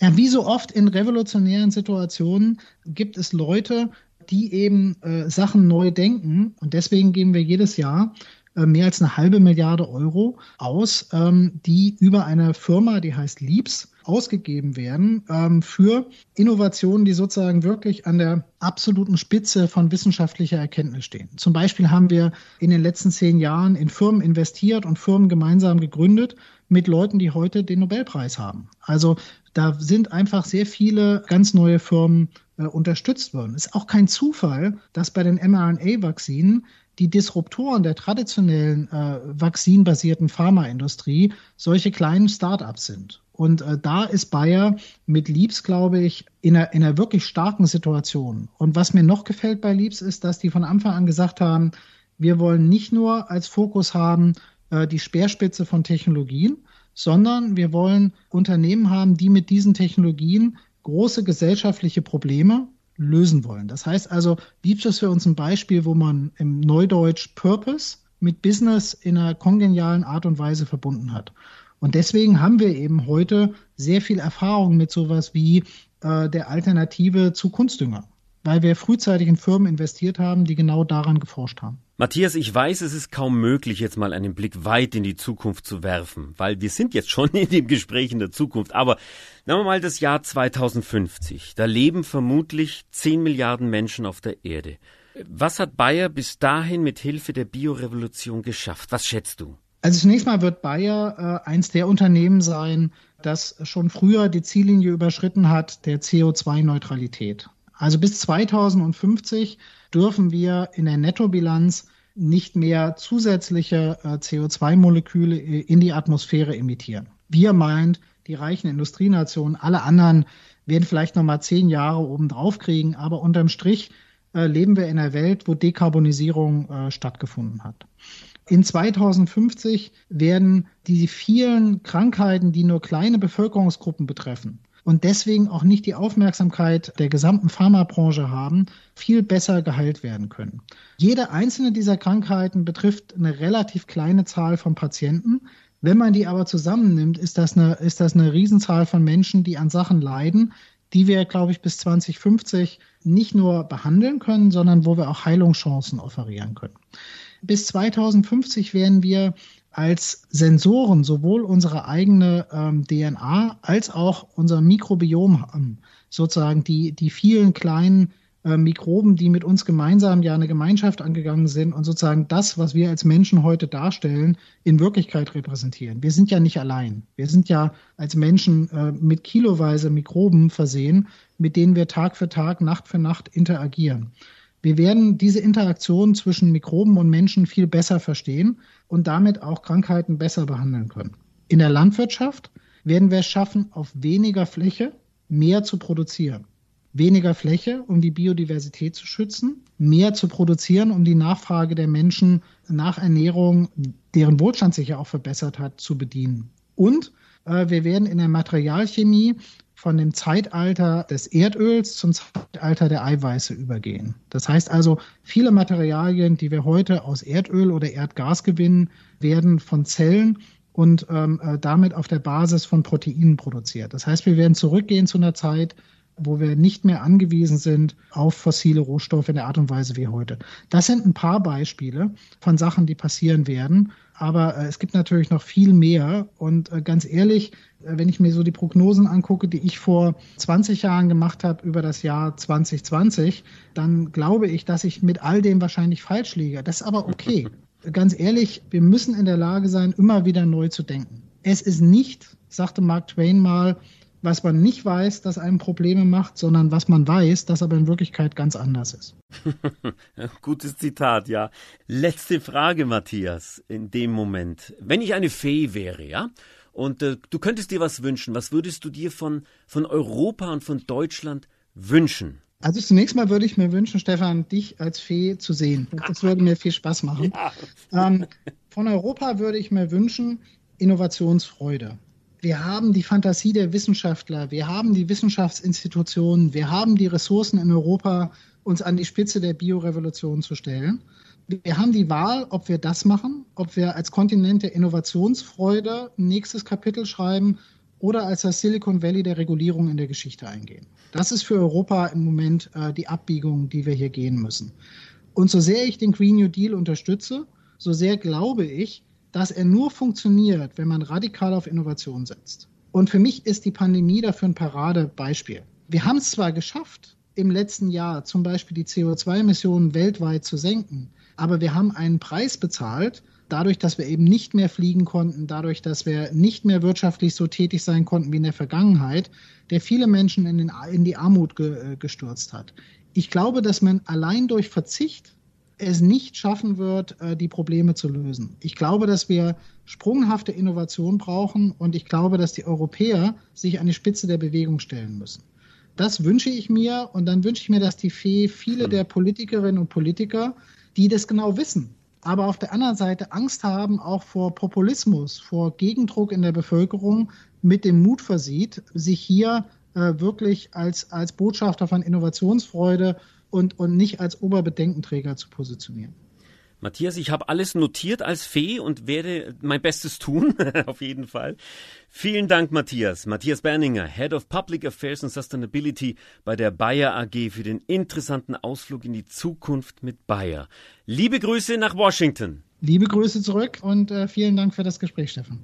Ja, 0.00 0.16
wie 0.16 0.28
so 0.28 0.46
oft 0.46 0.70
in 0.70 0.86
revolutionären 0.86 1.72
Situationen 1.72 2.60
gibt 2.86 3.18
es 3.18 3.32
Leute, 3.32 3.90
die 4.30 4.54
eben 4.54 4.94
äh, 5.02 5.28
Sachen 5.28 5.66
neu 5.66 5.90
denken. 5.90 6.54
Und 6.60 6.72
deswegen 6.72 7.12
geben 7.12 7.34
wir 7.34 7.42
jedes 7.42 7.76
Jahr 7.76 8.14
äh, 8.56 8.64
mehr 8.64 8.84
als 8.84 9.02
eine 9.02 9.16
halbe 9.16 9.40
Milliarde 9.40 9.88
Euro 9.88 10.38
aus, 10.56 11.08
ähm, 11.12 11.60
die 11.66 11.96
über 11.98 12.26
eine 12.26 12.54
Firma, 12.54 13.00
die 13.00 13.14
heißt 13.14 13.40
Leaps, 13.40 13.90
ausgegeben 14.10 14.76
werden 14.76 15.24
ähm, 15.28 15.62
für 15.62 16.06
Innovationen, 16.34 17.04
die 17.04 17.12
sozusagen 17.12 17.62
wirklich 17.62 18.06
an 18.06 18.18
der 18.18 18.44
absoluten 18.58 19.16
Spitze 19.16 19.68
von 19.68 19.92
wissenschaftlicher 19.92 20.58
Erkenntnis 20.58 21.04
stehen. 21.04 21.28
Zum 21.36 21.52
Beispiel 21.52 21.90
haben 21.90 22.10
wir 22.10 22.32
in 22.58 22.70
den 22.70 22.82
letzten 22.82 23.12
zehn 23.12 23.38
Jahren 23.38 23.76
in 23.76 23.88
Firmen 23.88 24.20
investiert 24.20 24.84
und 24.84 24.98
Firmen 24.98 25.28
gemeinsam 25.28 25.78
gegründet 25.78 26.34
mit 26.68 26.88
Leuten, 26.88 27.18
die 27.18 27.30
heute 27.30 27.62
den 27.62 27.78
Nobelpreis 27.78 28.38
haben. 28.38 28.68
Also 28.80 29.16
da 29.54 29.78
sind 29.78 30.12
einfach 30.12 30.44
sehr 30.44 30.66
viele 30.66 31.22
ganz 31.28 31.54
neue 31.54 31.78
Firmen 31.78 32.28
äh, 32.58 32.64
unterstützt 32.64 33.32
worden. 33.32 33.54
Es 33.54 33.66
ist 33.66 33.74
auch 33.74 33.86
kein 33.86 34.08
Zufall, 34.08 34.78
dass 34.92 35.10
bei 35.10 35.22
den 35.22 35.36
mRNA-Vakzinen 35.36 36.66
die 36.98 37.08
Disruptoren 37.08 37.82
der 37.82 37.94
traditionellen 37.94 38.88
äh, 38.92 39.20
vakzinbasierten 39.24 40.28
Pharmaindustrie 40.28 41.32
solche 41.56 41.90
kleinen 41.90 42.28
Startups 42.28 42.84
sind. 42.86 43.22
Und 43.40 43.62
äh, 43.62 43.78
da 43.78 44.04
ist 44.04 44.26
Bayer 44.26 44.76
mit 45.06 45.28
Liebs, 45.28 45.62
glaube 45.62 45.98
ich, 45.98 46.26
in 46.42 46.56
einer, 46.56 46.74
in 46.74 46.84
einer 46.84 46.98
wirklich 46.98 47.24
starken 47.24 47.64
Situation. 47.64 48.50
Und 48.58 48.76
was 48.76 48.92
mir 48.92 49.02
noch 49.02 49.24
gefällt 49.24 49.62
bei 49.62 49.72
Liebs 49.72 50.02
ist, 50.02 50.24
dass 50.24 50.38
die 50.38 50.50
von 50.50 50.62
Anfang 50.62 50.92
an 50.92 51.06
gesagt 51.06 51.40
haben, 51.40 51.70
wir 52.18 52.38
wollen 52.38 52.68
nicht 52.68 52.92
nur 52.92 53.30
als 53.30 53.46
Fokus 53.46 53.94
haben 53.94 54.34
äh, 54.68 54.86
die 54.86 54.98
Speerspitze 54.98 55.64
von 55.64 55.84
Technologien, 55.84 56.58
sondern 56.92 57.56
wir 57.56 57.72
wollen 57.72 58.12
Unternehmen 58.28 58.90
haben, 58.90 59.16
die 59.16 59.30
mit 59.30 59.48
diesen 59.48 59.72
Technologien 59.72 60.58
große 60.82 61.24
gesellschaftliche 61.24 62.02
Probleme 62.02 62.68
lösen 62.98 63.42
wollen. 63.44 63.68
Das 63.68 63.86
heißt 63.86 64.12
also, 64.12 64.36
Liebs 64.62 64.84
ist 64.84 64.98
für 64.98 65.08
uns 65.08 65.24
ein 65.24 65.34
Beispiel, 65.34 65.86
wo 65.86 65.94
man 65.94 66.32
im 66.36 66.60
Neudeutsch 66.60 67.30
Purpose 67.36 67.96
mit 68.20 68.42
Business 68.42 68.92
in 68.92 69.16
einer 69.16 69.34
kongenialen 69.34 70.04
Art 70.04 70.26
und 70.26 70.38
Weise 70.38 70.66
verbunden 70.66 71.14
hat. 71.14 71.32
Und 71.80 71.94
deswegen 71.94 72.40
haben 72.40 72.60
wir 72.60 72.68
eben 72.68 73.06
heute 73.06 73.54
sehr 73.74 74.02
viel 74.02 74.18
Erfahrung 74.18 74.76
mit 74.76 74.90
sowas 74.90 75.34
wie 75.34 75.64
äh, 76.02 76.28
der 76.28 76.48
Alternative 76.50 77.32
zu 77.32 77.48
Kunstdünger, 77.48 78.04
weil 78.44 78.62
wir 78.62 78.76
frühzeitig 78.76 79.26
in 79.26 79.36
Firmen 79.36 79.66
investiert 79.66 80.18
haben, 80.18 80.44
die 80.44 80.54
genau 80.54 80.84
daran 80.84 81.20
geforscht 81.20 81.62
haben. 81.62 81.78
Matthias, 81.96 82.34
ich 82.34 82.54
weiß, 82.54 82.82
es 82.82 82.94
ist 82.94 83.10
kaum 83.12 83.40
möglich, 83.40 83.80
jetzt 83.80 83.96
mal 83.96 84.12
einen 84.12 84.34
Blick 84.34 84.64
weit 84.64 84.94
in 84.94 85.02
die 85.02 85.16
Zukunft 85.16 85.66
zu 85.66 85.82
werfen, 85.82 86.34
weil 86.36 86.60
wir 86.60 86.70
sind 86.70 86.94
jetzt 86.94 87.10
schon 87.10 87.28
in 87.32 87.48
dem 87.48 87.66
Gespräch 87.66 88.12
in 88.12 88.18
der 88.18 88.30
Zukunft. 88.30 88.74
Aber 88.74 88.96
nehmen 89.46 89.60
wir 89.60 89.64
mal 89.64 89.80
das 89.80 90.00
Jahr 90.00 90.22
2050. 90.22 91.54
Da 91.54 91.64
leben 91.64 92.04
vermutlich 92.04 92.84
10 92.90 93.22
Milliarden 93.22 93.68
Menschen 93.68 94.06
auf 94.06 94.20
der 94.20 94.44
Erde. 94.44 94.76
Was 95.28 95.58
hat 95.58 95.76
Bayer 95.76 96.08
bis 96.08 96.38
dahin 96.38 96.82
mit 96.82 96.98
Hilfe 96.98 97.32
der 97.32 97.44
Biorevolution 97.44 98.42
geschafft? 98.42 98.92
Was 98.92 99.06
schätzt 99.06 99.40
du? 99.40 99.58
Also 99.82 100.00
zunächst 100.00 100.26
mal 100.26 100.42
wird 100.42 100.62
Bayer 100.62 101.42
äh, 101.46 101.48
eins 101.48 101.70
der 101.70 101.88
Unternehmen 101.88 102.40
sein, 102.40 102.92
das 103.22 103.56
schon 103.62 103.90
früher 103.90 104.28
die 104.28 104.42
Ziellinie 104.42 104.90
überschritten 104.90 105.48
hat 105.48 105.86
der 105.86 106.00
CO2-Neutralität. 106.00 107.48
Also 107.74 107.98
bis 107.98 108.20
2050 108.20 109.58
dürfen 109.92 110.30
wir 110.32 110.70
in 110.74 110.84
der 110.84 110.98
Nettobilanz 110.98 111.86
nicht 112.14 112.56
mehr 112.56 112.96
zusätzliche 112.96 113.98
äh, 114.02 114.08
CO2-Moleküle 114.08 115.36
äh, 115.36 115.60
in 115.60 115.80
die 115.80 115.92
Atmosphäre 115.92 116.56
emittieren. 116.56 117.08
Wir 117.28 117.52
meint, 117.52 118.00
die 118.26 118.34
reichen 118.34 118.68
Industrienationen, 118.68 119.56
alle 119.56 119.82
anderen 119.82 120.26
werden 120.66 120.84
vielleicht 120.84 121.16
noch 121.16 121.22
mal 121.22 121.40
zehn 121.40 121.68
Jahre 121.68 122.00
obendrauf 122.00 122.58
kriegen, 122.58 122.96
aber 122.96 123.22
unterm 123.22 123.48
Strich 123.48 123.90
äh, 124.34 124.46
leben 124.46 124.76
wir 124.76 124.86
in 124.86 124.98
einer 124.98 125.12
Welt, 125.12 125.48
wo 125.48 125.54
Dekarbonisierung 125.54 126.68
äh, 126.68 126.90
stattgefunden 126.90 127.64
hat. 127.64 127.86
In 128.50 128.64
2050 128.64 129.92
werden 130.08 130.66
die 130.88 131.06
vielen 131.06 131.84
Krankheiten, 131.84 132.50
die 132.50 132.64
nur 132.64 132.82
kleine 132.82 133.20
Bevölkerungsgruppen 133.20 134.08
betreffen 134.08 134.58
und 134.82 135.04
deswegen 135.04 135.46
auch 135.46 135.62
nicht 135.62 135.86
die 135.86 135.94
Aufmerksamkeit 135.94 136.98
der 136.98 137.08
gesamten 137.08 137.48
Pharmabranche 137.48 138.28
haben, 138.28 138.66
viel 138.96 139.22
besser 139.22 139.62
geheilt 139.62 140.02
werden 140.02 140.30
können. 140.30 140.62
Jede 140.96 141.30
einzelne 141.30 141.70
dieser 141.70 141.96
Krankheiten 141.96 142.64
betrifft 142.64 143.14
eine 143.14 143.38
relativ 143.38 143.86
kleine 143.86 144.24
Zahl 144.24 144.56
von 144.56 144.74
Patienten. 144.74 145.42
Wenn 145.80 145.96
man 145.96 146.12
die 146.12 146.26
aber 146.26 146.44
zusammennimmt, 146.44 147.18
ist 147.18 147.38
das 147.38 147.56
eine, 147.56 147.74
ist 147.74 148.00
das 148.00 148.14
eine 148.14 148.32
Riesenzahl 148.32 148.84
von 148.84 149.04
Menschen, 149.04 149.44
die 149.44 149.58
an 149.58 149.70
Sachen 149.70 150.00
leiden, 150.00 150.54
die 150.92 151.06
wir, 151.06 151.24
glaube 151.24 151.52
ich, 151.52 151.60
bis 151.60 151.78
2050 151.78 152.80
nicht 153.04 153.36
nur 153.36 153.62
behandeln 153.62 154.18
können, 154.18 154.50
sondern 154.50 154.84
wo 154.86 154.96
wir 154.96 155.08
auch 155.08 155.24
Heilungschancen 155.24 156.00
offerieren 156.00 156.56
können. 156.56 156.74
Bis 157.42 157.66
2050 157.66 158.74
werden 158.74 159.02
wir 159.02 159.34
als 159.70 160.22
Sensoren 160.30 161.04
sowohl 161.04 161.42
unsere 161.42 161.86
eigene 161.86 162.46
ähm, 162.52 162.84
DNA 162.86 163.58
als 163.62 163.90
auch 163.90 164.26
unser 164.34 164.60
Mikrobiom 164.60 165.42
haben. 165.42 165.78
Sozusagen 166.08 166.64
die, 166.64 166.92
die 166.92 167.10
vielen 167.10 167.54
kleinen 167.54 168.12
äh, 168.42 168.56
Mikroben, 168.56 169.16
die 169.16 169.28
mit 169.28 169.44
uns 169.44 169.64
gemeinsam 169.64 170.22
ja 170.22 170.34
eine 170.34 170.48
Gemeinschaft 170.48 171.02
angegangen 171.02 171.46
sind 171.46 171.74
und 171.74 171.84
sozusagen 171.84 172.26
das, 172.26 172.56
was 172.56 172.74
wir 172.74 172.88
als 172.88 173.04
Menschen 173.04 173.42
heute 173.42 173.68
darstellen, 173.68 174.38
in 174.64 174.80
Wirklichkeit 174.80 175.34
repräsentieren. 175.34 176.02
Wir 176.02 176.10
sind 176.10 176.30
ja 176.30 176.40
nicht 176.40 176.58
allein. 176.58 177.02
Wir 177.16 177.26
sind 177.26 177.48
ja 177.48 177.74
als 177.98 178.16
Menschen 178.16 178.70
äh, 178.70 178.92
mit 178.92 179.24
kiloweise 179.24 179.90
Mikroben 179.90 180.48
versehen, 180.48 181.08
mit 181.36 181.54
denen 181.54 181.76
wir 181.76 181.86
Tag 181.86 182.16
für 182.16 182.28
Tag, 182.28 182.60
Nacht 182.62 182.88
für 182.88 182.98
Nacht 182.98 183.28
interagieren. 183.28 184.12
Wir 184.62 184.76
werden 184.76 185.16
diese 185.16 185.40
Interaktion 185.40 186.14
zwischen 186.14 186.52
Mikroben 186.52 186.98
und 186.98 187.08
Menschen 187.08 187.46
viel 187.46 187.66
besser 187.66 187.98
verstehen 187.98 188.58
und 188.88 189.06
damit 189.06 189.42
auch 189.42 189.62
Krankheiten 189.62 190.18
besser 190.18 190.46
behandeln 190.46 190.88
können. 190.88 191.16
In 191.48 191.58
der 191.58 191.70
Landwirtschaft 191.70 192.50
werden 192.84 193.10
wir 193.10 193.18
es 193.18 193.26
schaffen, 193.26 193.66
auf 193.70 193.90
weniger 193.94 194.46
Fläche 194.46 194.92
mehr 195.28 195.62
zu 195.62 195.78
produzieren. 195.78 196.44
Weniger 196.92 197.34
Fläche, 197.34 197.82
um 197.86 198.00
die 198.00 198.10
Biodiversität 198.10 198.96
zu 198.96 199.06
schützen, 199.06 199.62
mehr 199.78 200.12
zu 200.12 200.26
produzieren, 200.28 200.90
um 200.90 201.04
die 201.04 201.14
Nachfrage 201.14 201.74
der 201.74 201.86
Menschen 201.86 202.42
nach 202.68 202.98
Ernährung, 202.98 203.68
deren 204.14 204.40
Wohlstand 204.40 204.74
sich 204.74 204.88
ja 204.88 204.98
auch 204.98 205.06
verbessert 205.06 205.58
hat, 205.58 205.80
zu 205.80 205.96
bedienen. 205.96 206.50
Und 206.74 207.12
äh, 207.44 207.68
wir 207.68 207.84
werden 207.84 208.06
in 208.06 208.18
der 208.18 208.28
Materialchemie 208.28 209.36
von 209.80 209.96
dem 209.96 210.12
Zeitalter 210.12 211.04
des 211.04 211.26
Erdöls 211.26 211.96
zum 211.96 212.12
Zeitalter 212.12 212.90
der 212.90 213.02
Eiweiße 213.02 213.54
übergehen. 213.54 214.14
Das 214.28 214.46
heißt 214.46 214.70
also, 214.70 214.98
viele 215.22 215.52
Materialien, 215.52 216.36
die 216.36 216.50
wir 216.50 216.66
heute 216.66 217.02
aus 217.04 217.22
Erdöl 217.22 217.70
oder 217.70 217.90
Erdgas 217.90 218.44
gewinnen, 218.44 218.90
werden 219.20 219.58
von 219.58 219.86
Zellen 219.86 220.36
und 220.74 221.06
ähm, 221.08 221.40
äh, 221.42 221.58
damit 221.58 221.94
auf 221.94 222.08
der 222.08 222.18
Basis 222.18 222.66
von 222.66 222.82
Proteinen 222.82 223.38
produziert. 223.38 223.94
Das 223.94 224.06
heißt, 224.06 224.26
wir 224.26 224.36
werden 224.36 224.54
zurückgehen 224.54 225.06
zu 225.06 225.16
einer 225.16 225.32
Zeit, 225.32 225.74
wo 226.16 226.40
wir 226.40 226.56
nicht 226.56 226.84
mehr 226.84 227.02
angewiesen 227.02 227.58
sind 227.58 227.96
auf 228.10 228.34
fossile 228.34 228.80
Rohstoffe 228.80 229.28
in 229.28 229.36
der 229.36 229.46
Art 229.46 229.58
und 229.58 229.70
Weise 229.70 229.96
wie 229.96 230.08
heute. 230.08 230.38
Das 230.68 230.86
sind 230.86 231.06
ein 231.06 231.14
paar 231.14 231.42
Beispiele 231.42 232.10
von 232.40 232.58
Sachen, 232.58 232.86
die 232.86 232.94
passieren 232.94 233.46
werden. 233.46 233.92
Aber 234.14 234.56
äh, 234.56 234.66
es 234.66 234.78
gibt 234.78 234.92
natürlich 234.92 235.30
noch 235.30 235.42
viel 235.42 235.72
mehr. 235.72 236.28
Und 236.36 236.70
äh, 236.70 236.82
ganz 236.82 237.06
ehrlich, 237.06 237.52
äh, 237.82 237.96
wenn 237.96 238.10
ich 238.10 238.20
mir 238.20 238.32
so 238.32 238.42
die 238.42 238.52
Prognosen 238.52 239.06
angucke, 239.06 239.48
die 239.48 239.58
ich 239.58 239.78
vor 239.78 240.14
20 240.36 240.82
Jahren 240.82 241.08
gemacht 241.08 241.42
habe 241.42 241.66
über 241.66 241.80
das 241.80 242.02
Jahr 242.02 242.36
2020, 242.36 243.44
dann 243.72 244.12
glaube 244.12 244.46
ich, 244.46 244.66
dass 244.66 244.84
ich 244.84 245.02
mit 245.02 245.22
all 245.22 245.40
dem 245.40 245.60
wahrscheinlich 245.62 246.02
falsch 246.02 246.36
liege. 246.36 246.62
Das 246.62 246.82
ist 246.82 246.86
aber 246.86 247.08
okay. 247.08 247.48
ganz 247.92 248.18
ehrlich, 248.18 248.62
wir 248.70 248.82
müssen 248.82 249.14
in 249.14 249.24
der 249.24 249.38
Lage 249.38 249.70
sein, 249.70 249.94
immer 249.96 250.26
wieder 250.26 250.44
neu 250.44 250.68
zu 250.68 250.82
denken. 250.82 251.22
Es 251.42 251.62
ist 251.62 251.80
nicht, 251.80 252.36
sagte 252.48 252.82
Mark 252.82 253.08
Twain 253.08 253.38
mal, 253.38 253.78
was 254.22 254.42
man 254.42 254.60
nicht 254.60 254.84
weiß, 254.84 255.22
das 255.22 255.38
einem 255.38 255.58
Probleme 255.58 256.04
macht, 256.04 256.36
sondern 256.36 256.70
was 256.70 256.88
man 256.88 257.06
weiß, 257.06 257.46
das 257.46 257.62
aber 257.62 257.76
in 257.76 257.86
Wirklichkeit 257.86 258.36
ganz 258.36 258.56
anders 258.56 258.94
ist. 258.94 259.14
Gutes 260.42 260.76
Zitat, 260.76 261.28
ja. 261.28 261.50
Letzte 261.86 262.40
Frage, 262.40 262.86
Matthias, 262.86 263.62
in 263.68 263.90
dem 263.90 264.10
Moment. 264.10 264.74
Wenn 264.80 265.00
ich 265.00 265.14
eine 265.14 265.30
Fee 265.30 265.74
wäre, 265.74 266.04
ja, 266.04 266.30
und 266.72 267.02
äh, 267.02 267.16
du 267.30 267.38
könntest 267.38 267.70
dir 267.70 267.80
was 267.80 268.02
wünschen, 268.02 268.34
was 268.34 268.52
würdest 268.52 268.84
du 268.84 268.90
dir 268.90 269.10
von, 269.10 269.44
von 269.66 269.86
Europa 269.86 270.52
und 270.52 270.62
von 270.62 270.84
Deutschland 270.86 271.48
wünschen? 271.74 272.42
Also 272.62 272.80
zunächst 272.80 273.16
mal 273.16 273.30
würde 273.30 273.46
ich 273.46 273.56
mir 273.56 273.72
wünschen, 273.72 274.00
Stefan, 274.00 274.46
dich 274.48 274.80
als 274.80 275.00
Fee 275.00 275.38
zu 275.38 275.54
sehen. 275.54 275.88
Das 276.06 276.22
würde 276.22 276.42
mir 276.42 276.56
viel 276.56 276.72
Spaß 276.72 277.02
machen. 277.04 277.32
Ja. 277.92 278.06
Ähm, 278.06 278.26
von 278.68 278.86
Europa 278.86 279.38
würde 279.38 279.58
ich 279.58 279.70
mir 279.70 279.90
wünschen, 279.90 280.40
Innovationsfreude 280.78 281.98
wir 282.40 282.64
haben 282.64 282.92
die 282.92 283.02
Fantasie 283.02 283.52
der 283.52 283.72
Wissenschaftler, 283.72 284.50
wir 284.50 284.66
haben 284.66 284.94
die 284.94 285.08
Wissenschaftsinstitutionen, 285.08 286.54
wir 286.54 286.70
haben 286.70 286.96
die 286.96 287.06
Ressourcen 287.06 287.58
in 287.58 287.70
Europa, 287.70 288.32
uns 288.64 288.82
an 288.82 288.96
die 288.96 289.04
Spitze 289.04 289.40
der 289.40 289.54
Biorevolution 289.54 290.42
zu 290.42 290.54
stellen. 290.54 291.02
Wir 291.48 291.76
haben 291.76 291.92
die 291.92 292.08
Wahl, 292.08 292.46
ob 292.50 292.68
wir 292.68 292.78
das 292.78 293.04
machen, 293.04 293.44
ob 293.56 293.76
wir 293.76 293.96
als 293.96 294.10
Kontinent 294.10 294.62
der 294.62 294.74
Innovationsfreude 294.74 296.10
ein 296.16 296.28
nächstes 296.28 296.64
Kapitel 296.64 297.06
schreiben 297.06 297.58
oder 297.98 298.26
als 298.26 298.42
das 298.42 298.60
Silicon 298.60 299.02
Valley 299.02 299.22
der 299.22 299.36
Regulierung 299.36 299.88
in 299.88 299.96
der 299.96 300.06
Geschichte 300.06 300.48
eingehen. 300.48 300.86
Das 301.12 301.32
ist 301.32 301.42
für 301.42 301.56
Europa 301.56 302.06
im 302.06 302.24
Moment 302.24 302.70
äh, 302.74 302.92
die 302.92 303.08
Abbiegung, 303.08 303.68
die 303.68 303.84
wir 303.84 303.94
hier 303.94 304.10
gehen 304.10 304.36
müssen. 304.36 304.72
Und 305.34 305.50
so 305.50 305.60
sehr 305.60 305.84
ich 305.86 305.98
den 305.98 306.12
Green 306.12 306.36
New 306.36 306.48
Deal 306.48 306.74
unterstütze, 306.74 307.46
so 307.78 307.92
sehr 307.92 308.16
glaube 308.16 308.64
ich, 308.64 309.02
dass 309.32 309.50
er 309.50 309.64
nur 309.64 309.90
funktioniert, 309.90 310.76
wenn 310.76 310.88
man 310.88 311.02
radikal 311.02 311.54
auf 311.54 311.66
Innovation 311.66 312.26
setzt. 312.26 312.68
Und 312.92 313.10
für 313.10 313.18
mich 313.18 313.46
ist 313.46 313.64
die 313.64 313.70
Pandemie 313.70 314.20
dafür 314.20 314.48
ein 314.48 314.54
Paradebeispiel. 314.54 315.62
Wir 315.88 316.04
haben 316.04 316.18
es 316.18 316.30
zwar 316.30 316.52
geschafft, 316.52 317.16
im 317.34 317.50
letzten 317.50 317.90
Jahr 317.90 318.24
zum 318.24 318.42
Beispiel 318.42 318.74
die 318.74 318.84
CO2-Emissionen 318.84 319.94
weltweit 319.94 320.44
zu 320.44 320.56
senken, 320.56 321.10
aber 321.36 321.60
wir 321.60 321.74
haben 321.74 321.92
einen 321.92 322.18
Preis 322.18 322.56
bezahlt, 322.56 323.22
dadurch, 323.48 323.78
dass 323.78 323.98
wir 323.98 324.06
eben 324.06 324.24
nicht 324.24 324.54
mehr 324.54 324.68
fliegen 324.68 325.04
konnten, 325.04 325.46
dadurch, 325.46 325.82
dass 325.82 326.06
wir 326.06 326.32
nicht 326.32 326.64
mehr 326.64 326.82
wirtschaftlich 326.82 327.34
so 327.34 327.46
tätig 327.46 327.82
sein 327.82 328.04
konnten 328.04 328.32
wie 328.32 328.36
in 328.36 328.42
der 328.42 328.52
Vergangenheit, 328.52 329.30
der 329.70 329.80
viele 329.80 330.06
Menschen 330.06 330.46
in, 330.46 330.58
den, 330.58 330.72
in 330.92 331.04
die 331.04 331.16
Armut 331.16 331.56
ge, 331.56 331.92
äh, 331.92 331.96
gestürzt 331.96 332.52
hat. 332.52 332.74
Ich 333.12 333.30
glaube, 333.30 333.62
dass 333.62 333.82
man 333.82 334.00
allein 334.04 334.48
durch 334.48 334.68
Verzicht 334.68 335.34
es 335.80 336.00
nicht 336.00 336.36
schaffen 336.36 336.78
wird, 336.78 337.20
äh, 337.20 337.36
die 337.36 337.48
Probleme 337.48 337.94
zu 337.94 338.08
lösen. 338.08 338.56
Ich 338.60 338.76
glaube, 338.76 339.06
dass 339.06 339.28
wir 339.28 339.56
sprunghafte 339.84 340.52
Innovation 340.52 341.18
brauchen 341.18 341.72
und 341.78 341.94
ich 341.94 342.04
glaube, 342.04 342.38
dass 342.38 342.52
die 342.52 342.64
Europäer 342.64 343.34
sich 343.54 343.80
an 343.80 343.86
die 343.86 343.94
Spitze 343.94 344.26
der 344.26 344.38
Bewegung 344.38 344.78
stellen 344.78 345.18
müssen. 345.18 345.42
Das 345.96 346.24
wünsche 346.24 346.50
ich 346.50 346.70
mir 346.70 347.10
und 347.12 347.26
dann 347.26 347.44
wünsche 347.44 347.62
ich 347.62 347.68
mir, 347.68 347.80
dass 347.80 347.96
die 347.96 348.10
Fee 348.10 348.48
viele 348.48 348.88
der 348.88 349.04
Politikerinnen 349.04 349.78
und 349.78 349.88
Politiker, 349.88 350.54
die 350.96 351.08
das 351.08 351.26
genau 351.26 351.56
wissen, 351.56 351.94
aber 352.22 352.46
auf 352.46 352.58
der 352.58 352.72
anderen 352.72 352.96
Seite 352.96 353.32
Angst 353.32 353.64
haben 353.64 353.98
auch 353.98 354.22
vor 354.22 354.54
Populismus, 354.54 355.38
vor 355.38 355.76
Gegendruck 355.76 356.32
in 356.32 356.42
der 356.42 356.52
Bevölkerung, 356.52 357.32
mit 357.62 357.84
dem 357.84 358.02
Mut 358.02 358.20
versieht, 358.20 358.82
sich 358.94 359.20
hier 359.20 359.64
äh, 359.94 360.14
wirklich 360.18 360.70
als, 360.72 361.10
als 361.12 361.32
Botschafter 361.32 361.88
von 361.88 362.02
Innovationsfreude 362.02 363.16
und, 363.50 363.78
und 363.78 363.96
nicht 363.96 364.20
als 364.20 364.40
Oberbedenkenträger 364.42 365.36
zu 365.36 365.48
positionieren. 365.50 366.14
Matthias, 366.82 367.18
ich 367.18 367.30
habe 367.30 367.48
alles 367.50 367.74
notiert 367.74 368.22
als 368.22 368.46
Fee 368.46 368.78
und 368.78 369.06
werde 369.06 369.54
mein 369.60 369.82
Bestes 369.82 370.18
tun, 370.18 370.54
auf 370.86 371.02
jeden 371.02 371.26
Fall. 371.26 371.56
Vielen 372.08 372.48
Dank, 372.48 372.72
Matthias. 372.72 373.26
Matthias 373.26 373.60
Berninger, 373.60 374.06
Head 374.06 374.32
of 374.32 374.48
Public 374.48 374.86
Affairs 374.86 375.22
and 375.22 375.30
Sustainability 375.30 376.16
bei 376.44 376.56
der 376.56 376.70
Bayer 376.70 377.14
AG 377.14 377.50
für 377.50 377.62
den 377.62 377.82
interessanten 377.86 378.56
Ausflug 378.56 379.04
in 379.04 379.12
die 379.12 379.26
Zukunft 379.26 380.02
mit 380.02 380.26
Bayer. 380.26 380.68
Liebe 381.04 381.38
Grüße 381.38 381.76
nach 381.76 381.96
Washington. 381.96 382.62
Liebe 382.80 383.04
Grüße 383.04 383.42
zurück 383.42 383.78
und 383.82 384.10
äh, 384.10 384.26
vielen 384.26 384.56
Dank 384.56 384.74
für 384.74 384.82
das 384.82 384.98
Gespräch, 384.98 385.32
Stefan. 385.32 385.60